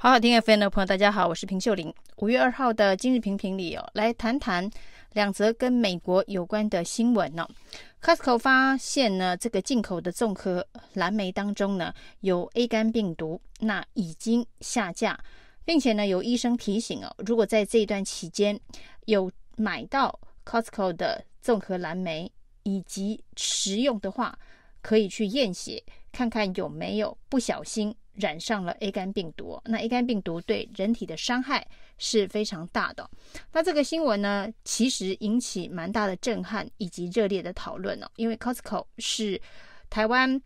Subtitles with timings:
[0.00, 1.92] 好好听 FM 的朋友，大家好，我是平秀玲。
[2.18, 4.70] 五月二号的今日评评里哦，来谈谈
[5.12, 7.50] 两则跟美国有关的新闻呢、哦。
[8.00, 15.18] Costco 发现呢，这个进口的综合蓝莓当中呢有 A 肝病毒，那已经下架，
[15.64, 18.56] 并且呢有医生提醒哦，如果在这一段期间
[19.06, 22.30] 有买到 Costco 的综合蓝莓
[22.62, 24.38] 以及食用的话，
[24.80, 27.92] 可以去验血看看有没有不小心。
[28.18, 31.66] 染上了 A 肝病毒，那 A 肝病毒对人体的伤害
[31.98, 33.08] 是非常大的。
[33.52, 38.10] 那这个新闻呢，其实引起蛮大的震撼以及热烈的讨论哦。
[38.16, 39.40] 因为 Costco 是
[39.88, 40.40] 台湾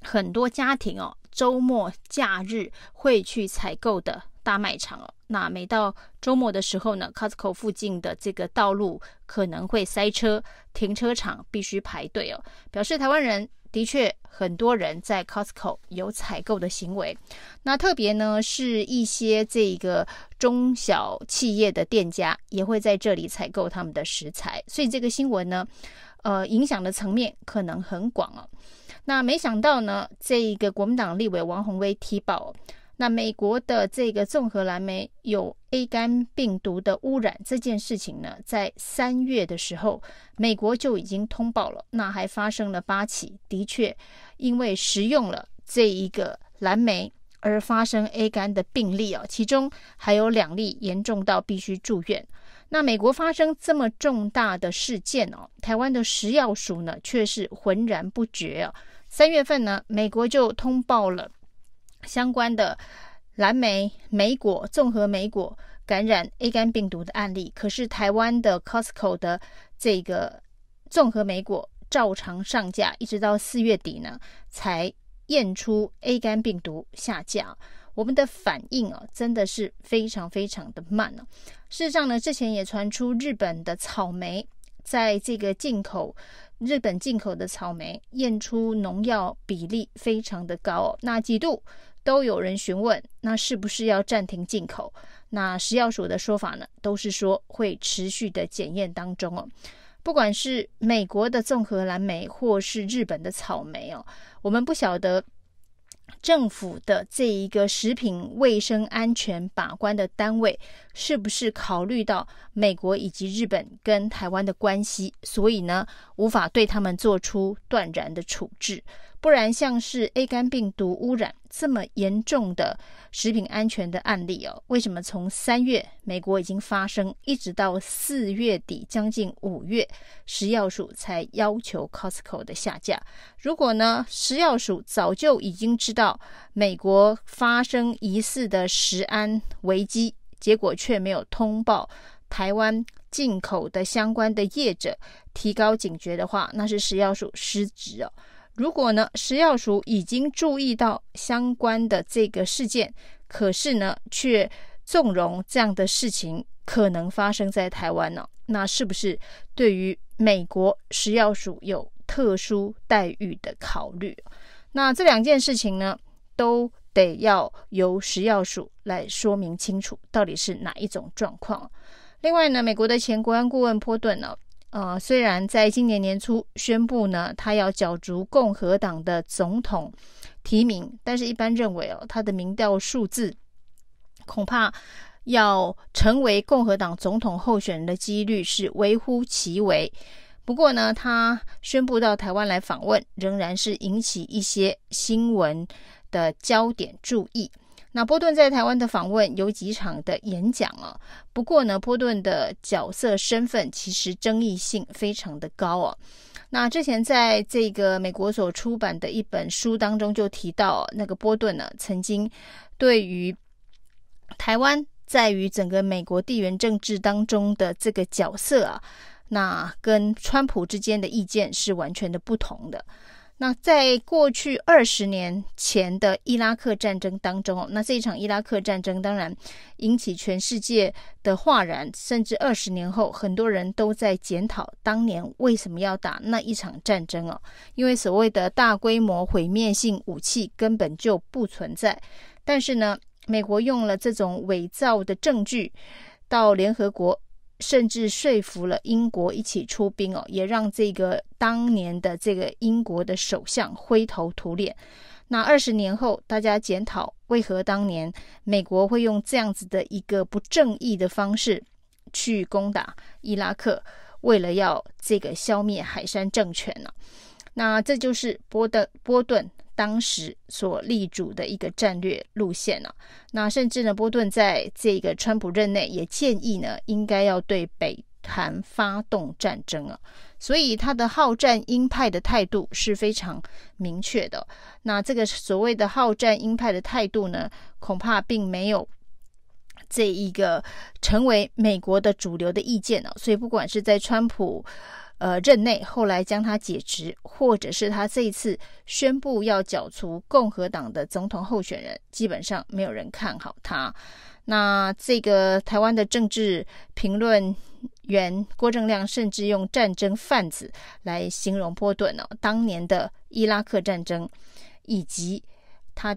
[0.00, 5.14] 很多家庭哦周末假日会去采购的大卖场哦。
[5.26, 10.42] 那每到周末的时候呢，Costco 附近的这个道路可能会塞车，
[10.72, 13.48] 停车场必须排队哦，表示台湾人。
[13.72, 17.16] 的确，很多人在 Costco 有采购的行为。
[17.62, 20.06] 那特别呢，是一些这个
[20.38, 24.62] 中小企业的店家也会在这里采购他们的食材。
[24.66, 25.66] 所以这个新闻呢，
[26.22, 28.46] 呃，影响的层面可能很广哦。
[29.04, 32.54] 那没想到呢，这一个国民党立委王鸿薇踢爆。
[33.02, 40.00] 那美国的这个综合蓝莓有 A 肝病毒的污染这件事情呢，在三月的时候，
[40.36, 41.84] 美国就已经通报了。
[41.90, 43.96] 那还发生了八起，的确
[44.36, 52.24] 因为食用了这一个蓝莓而发生 A 肝的病例啊，其中还有两例严重到必须住院。
[52.68, 58.72] 那美国发生这么重大的事件哦，台湾的食药署呢却是浑然不觉啊。
[59.08, 61.28] 三月份呢，美国就通报了。
[62.06, 62.76] 相关的
[63.36, 69.40] 蓝莓、莓果、综合莓果感染 A 肝病毒的案例，可是台湾的 Costco 的
[69.78, 70.42] 这个
[70.90, 74.18] 综合莓果照常上架，一直到四月底呢，
[74.50, 74.92] 才
[75.26, 77.56] 验出 A 肝病毒下架。
[77.94, 81.26] 我们的反应啊，真的是非常非常的慢呢。
[81.68, 84.46] 事实上呢，之前也传出日本的草莓
[84.82, 86.14] 在这个进口。
[86.58, 91.60] 日本进口的草莓验出农药比例非常的高，那几度
[92.04, 94.92] 都有人询问，那是不是要暂停进口？
[95.30, 99.48] 那食药署的说法呢，都是说会持续的检验当中哦。
[100.02, 104.04] 不管是美国的综合蓝莓，或是日本的草莓哦，
[104.42, 105.22] 我们不晓得。
[106.20, 110.58] 政府的这一个食品卫生安全把关的单位，
[110.92, 115.86] 是不是考虑到美国以及日本跟台湾的关系，所以呢，
[116.16, 118.82] 无法对他们做出断然的处置？
[119.20, 122.76] 不然，像是 A 肝病毒污染这么严重的
[123.10, 129.86] 食品安全的案例哦，为什么从三月美国已经发生，一直到四月底将近五月，
[130.24, 132.98] 食药署才要求 Costco 的下架？
[133.36, 136.18] 如果呢，食药署早就已经知道
[136.54, 141.88] 美国发生疑似的食安危机，结果却没有通报
[142.30, 144.98] 台湾进口的相关的业者
[145.34, 148.10] 提高警觉的话，那是食药署失职哦。
[148.54, 152.92] 如果呢，食药署已经注意到相关的这个事件，
[153.26, 154.50] 可是呢，却
[154.84, 158.28] 纵容这样的事情可能发生在台湾呢？
[158.46, 159.18] 那是不是
[159.54, 164.14] 对于美国食药署有特殊待遇的考虑？
[164.72, 165.98] 那这两件事情呢，
[166.36, 171.70] 都得要由食药署来说明清楚，到底是哪一种状况。
[172.20, 174.36] 另外呢，美国的前国安顾问波顿呢？
[174.72, 179.92] 呃，虽然在今年年初宣布呢，他要角逐共和党的总统
[180.42, 183.36] 提名，但是一般认为哦，他的民调数字
[184.24, 184.72] 恐怕
[185.24, 189.92] 要成为共和党总统候选人的几率是微乎其微。
[190.44, 195.68] 不过呢，他宣布到台湾来访问，仍然是引起一些新闻
[196.10, 197.50] 的焦点注意。
[197.92, 200.98] 那波顿在台湾的访问有几场的演讲啊，
[201.32, 205.98] 不过呢，波顿的角色身份其实争议性非常的高哦。
[206.50, 212.30] 那之前在这个美国所出版的一本书当中就提到，那个波顿呢曾经
[212.78, 213.34] 对于
[214.38, 218.82] 台湾在于整个美国地缘政治当中的这个角色啊，
[219.28, 222.82] 那跟川普之间的意见是完全的不同的。
[223.42, 229.34] 那在过去二十年前的伊拉克战争当中，那这一场伊拉克战争当然
[229.78, 230.94] 引起全世界
[231.24, 237.42] 的哗然，甚至二十年后，很多人都在检讨当年为什么要打那一场战争哦，
[237.74, 242.00] 因为所谓的大规模毁灭性武器根本就不存在，
[242.44, 242.96] 但是呢，
[243.26, 245.72] 美国用了这种伪造的证据
[246.28, 247.20] 到联合国。
[247.62, 254.76] 甚至说服了英国一起出兵哦，也让这个当年的这个英国的首相灰头土脸。
[255.28, 258.12] 那二十年后，大家检讨为何当年
[258.44, 261.62] 美国会用这样子的一个不正义的方式
[262.12, 263.82] 去攻打伊拉克，
[264.20, 266.90] 为了要这个消灭海山政权呢？
[267.54, 272.94] 那这就是波的波顿当时所立主的一个战略路线了。
[273.32, 279.98] 那甚至呢，波顿在这个川普任内也建议呢，应该要对北韩发动战争啊。
[280.38, 283.42] 所以他的好战鹰派的态度是非常
[283.76, 284.46] 明确的。
[284.82, 288.88] 那这个所谓的好战鹰派的态度呢，恐怕并没有
[289.88, 290.62] 这一个
[291.00, 293.12] 成为美国的主流的意见啊。
[293.16, 294.64] 所以不管是在川普。
[295.22, 303.94] 呃，任内后来将他解职，或者是他这一次宣布要剿除共和党的总统候选人，基本上没有人看好他。
[304.46, 307.54] 那这个台湾的政治评论
[308.08, 310.68] 员郭正亮甚至用战争贩子
[311.04, 314.28] 来形容波顿哦，当年的伊拉克战争，
[314.86, 315.40] 以及
[315.94, 316.16] 他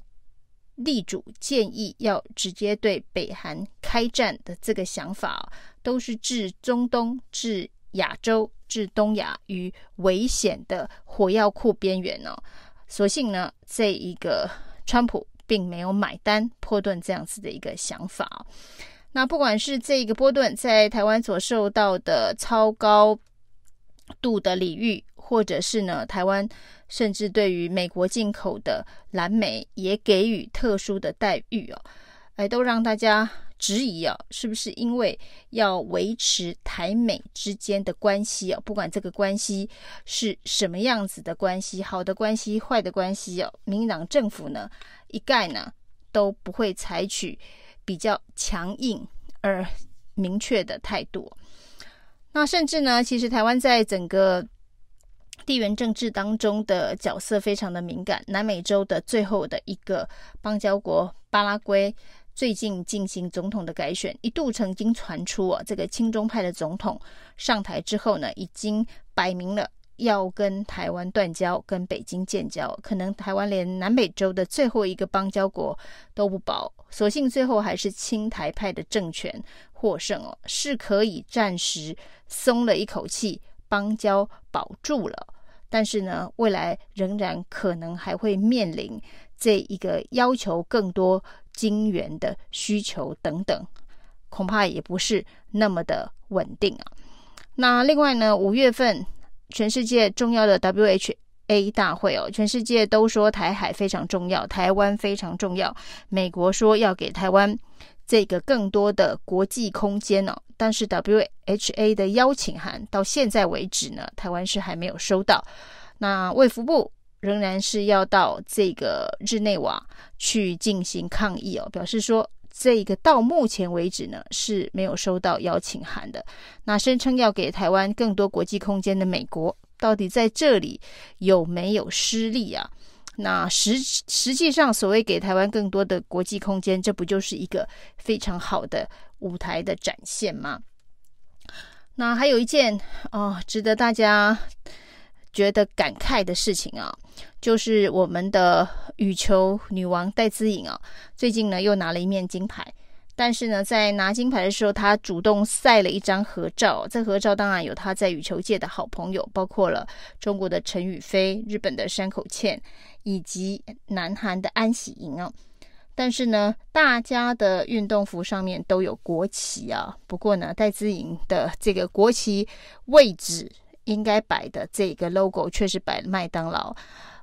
[0.77, 5.51] 力主建议要直接对北韩开战的这个想法，
[5.83, 8.49] 都是置中东、置亚洲。
[8.67, 12.35] 至东亚于危险的火药库边缘呢？
[12.87, 14.49] 所幸呢，这一个
[14.87, 18.43] 川普并没有买单波顿这样子的一个想法。
[19.11, 23.17] 那不管是这个波顿在台湾所受到的超高
[24.19, 26.49] 度的礼遇，或者是呢，台湾
[26.89, 31.79] 甚至对于美国进口的蓝莓也给予特殊的待遇哦，
[32.37, 33.29] 哎，都让大家。
[33.57, 35.17] 质疑啊，是不是因为
[35.51, 38.61] 要维持台美之间的关系啊？
[38.65, 39.69] 不管这个关系
[40.05, 44.69] 是什么样子的关系，好的关系、坏的关系哦，民进党政府呢，
[45.07, 45.71] 一概呢
[46.11, 47.39] 都不会采取
[47.85, 49.07] 比较强硬
[49.41, 49.65] 而
[50.15, 51.31] 明确的态度。
[52.33, 54.45] 那甚至呢，其实台湾在整个
[55.45, 58.21] 地缘政治当中的角色非常的敏感。
[58.27, 60.07] 南美洲的最后的一个
[60.41, 61.95] 邦交国巴拉圭。
[62.35, 66.99] 最近进行总统的改选，一度曾经传出啊，这个亲中派的总统
[67.37, 69.65] 上台之后呢，已经摆明了
[69.95, 75.79] 要跟台湾断交，跟北京建交，可能台湾连南美洲的最后一个邦交国
[76.13, 79.41] 都不保，所幸最后还是亲台派的政权
[79.71, 81.95] 获胜哦，是可以暂时
[82.27, 85.27] 松了一口气，邦交保住了，
[85.69, 89.01] 但是呢，未来仍然可能还会面临
[89.37, 91.23] 这一个要求更多。
[91.55, 93.65] 金元的需求等等，
[94.29, 96.85] 恐怕也不是那么的稳定啊。
[97.55, 99.05] 那另外呢，五月份
[99.49, 105.75] 全世界重要的 WHA 大会哦，全世界都说台海非常重要，台湾非常重要。
[106.09, 107.57] 美国说要给台湾
[108.05, 115.43] 这个更多的国际空间哦，但是 WHA 的邀请函到现在为止呢，台湾是还没有收到。
[115.99, 116.91] 那卫福部。
[117.19, 119.83] 仍然是要到这个日内瓦
[120.17, 126.23] 去进行抗议哦，表示说这个到目前为止呢是没有收到邀请函的。
[126.65, 130.79] 那声称要给台湾更多国际空间的美国，到底在这里
[131.17, 132.69] 有没有失利啊？
[133.17, 137.67] 那实实际上所谓给台湾更多的国际空间，这不就是一个
[137.97, 138.87] 非常好的
[139.19, 140.59] 舞台的展现吗？
[141.95, 142.79] 那还有一件
[143.11, 144.37] 哦，值得大家。
[145.35, 146.97] 觉得感慨的事情啊，
[147.41, 148.65] 就是我们的
[148.95, 150.79] 羽球女王戴资颖啊，
[151.17, 152.65] 最近呢又拿了一面金牌。
[153.17, 156.87] 但是呢，在拿金牌的时候，她主动晒了一张合照。
[156.89, 159.85] 这合照当然有她在羽球界的好朋友，包括了
[160.19, 162.61] 中国的陈雨菲、日本的山口茜
[163.03, 165.31] 以及南韩的安喜莹啊。
[165.93, 169.95] 但是呢，大家的运动服上面都有国旗啊。
[170.07, 172.47] 不过呢，戴资颖的这个国旗
[172.85, 173.49] 位置。
[173.85, 176.75] 应该摆的这个 logo 确实摆麦当劳，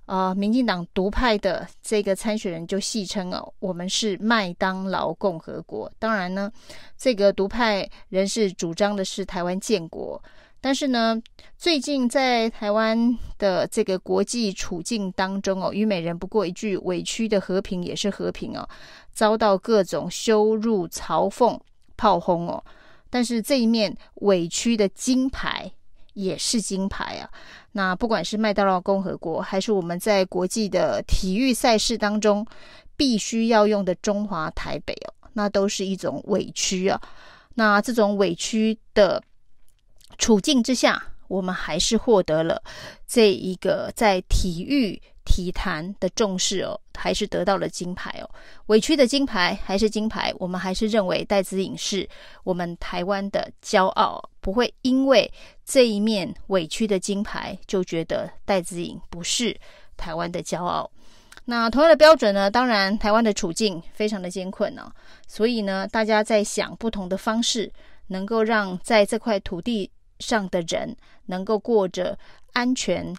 [0.06, 5.90] 啊、呃，民进党独派的这个参选人就戏称哦，我们是麦当劳共和国。
[5.98, 6.50] 当然呢，
[6.96, 10.22] 这个独派人士主张的是台湾建国，
[10.60, 11.20] 但是呢，
[11.56, 18.68] 最近在台湾的这个国际处境当中哦，虞美人不过一句委屈的和平也是和平哦，
[19.12, 21.58] 遭到各种羞辱、嘲讽、
[21.96, 22.62] 炮轰哦，
[23.10, 25.72] 但是这一面委屈的金牌。
[26.14, 27.30] 也是金牌啊！
[27.72, 32.46] 那不管是麦当劳共和国，还是我们在国际的体育赛事当中
[32.96, 37.00] 必须要用的中华台北哦，那都是一种委屈啊。
[37.54, 39.22] 那这种委屈的
[40.18, 42.62] 处境之下，我们还是获得了
[43.06, 45.00] 这一个在体育。
[45.24, 48.30] 体坛的重视哦，还是得到了金牌哦。
[48.66, 52.08] 委屈的金牌还是金牌，我们还是认为戴资颖是
[52.44, 55.28] 我们台湾的骄傲，不会因为
[55.64, 59.58] 这一面委屈的金牌就觉得戴资颖不是
[59.96, 60.88] 台湾的骄傲。
[61.46, 64.88] 那同样的标准呢，当然台湾的处境非常的艰困呢、
[65.26, 67.72] 所以呢，大家在想不同的方式，
[68.06, 69.90] 能够让在这块土地
[70.20, 72.16] 上的人能够过着
[72.52, 73.12] 安全、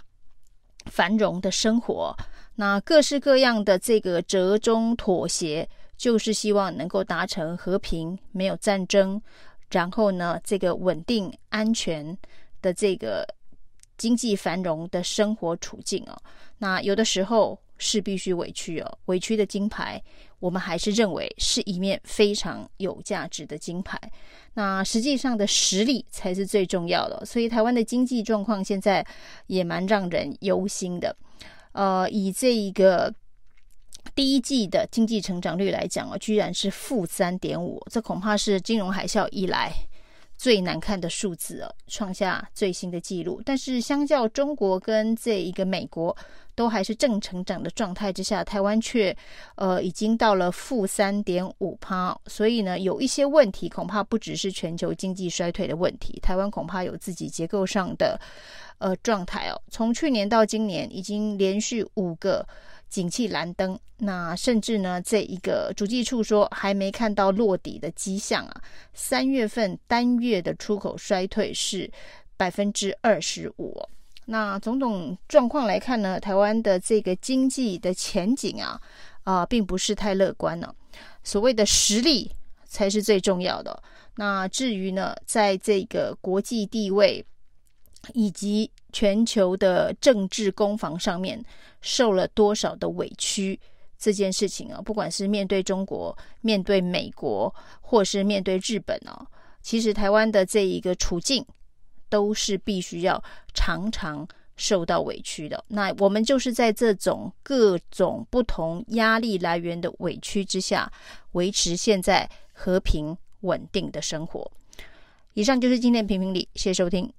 [0.85, 2.15] 繁荣的生活。
[2.55, 9.21] 那各式各样的这个折中妥协，就是希望能够达成和平、没有战争，
[9.71, 12.17] 然后呢，这个稳定、安全
[12.61, 13.27] 的这个
[13.97, 16.15] 经济繁荣的生活处境哦。
[16.59, 20.01] 那有的时候是必须委屈哦，委屈的金牌，
[20.39, 23.99] 我们还是认为是一面非常有价值的金牌。
[24.53, 29.05] 那实际上的实力才是最重要的，所以台湾的经济状况现在
[29.47, 31.13] 也蛮让人忧心的。
[31.73, 33.13] 呃，以这一个
[34.15, 39.73] 第一季的经济成长率来讲哦，居然是负三点五，这恐怕是金融海啸以来
[40.37, 43.41] 最难看的数字哦，创下最新的纪录。
[43.45, 46.15] 但是相较中国跟这一个美国
[46.55, 49.15] 都还是正成长的状态之下，台湾却
[49.55, 58.19] 呃已经到了负三点五趴，所以呢，有一些问题恐怕不只是全球经济衰退的问题，台湾恐怕有自己结构上的。
[58.79, 62.45] 呃，状态哦，从去年到今年已经连续五个
[62.93, 68.61] 景气蓝灯，那甚至呢，这一个主计处说还没看到落底的迹象啊。
[68.93, 71.91] 三月份单月的出口衰退是
[72.37, 73.81] 百分之二十五。
[74.25, 78.79] 那种种状况来看呢，台湾的这个经济的前景啊，
[79.23, 80.71] 啊、呃，并不是太乐观呢。
[81.23, 82.31] 所谓的实力
[82.67, 83.81] 才是最重要的。
[84.17, 87.25] 那至于呢，在这个国际地位。
[88.13, 91.43] 以及全球的政治攻防上面
[91.81, 93.59] 受了多少的委屈，
[93.97, 99.27] 这件事情啊，不管是面对中国、面对美国，或是面对日本啊，
[99.61, 101.45] 其实台湾的这一个处境
[102.07, 103.21] 都是必须要
[103.53, 105.63] 常常受到委屈的。
[105.67, 110.91] 那我们就是在这种各种不同压力来源的委屈之下，
[111.31, 114.49] 维持现在和平稳定的生活。
[115.33, 117.11] 以上就是今天的评评理，谢谢收听。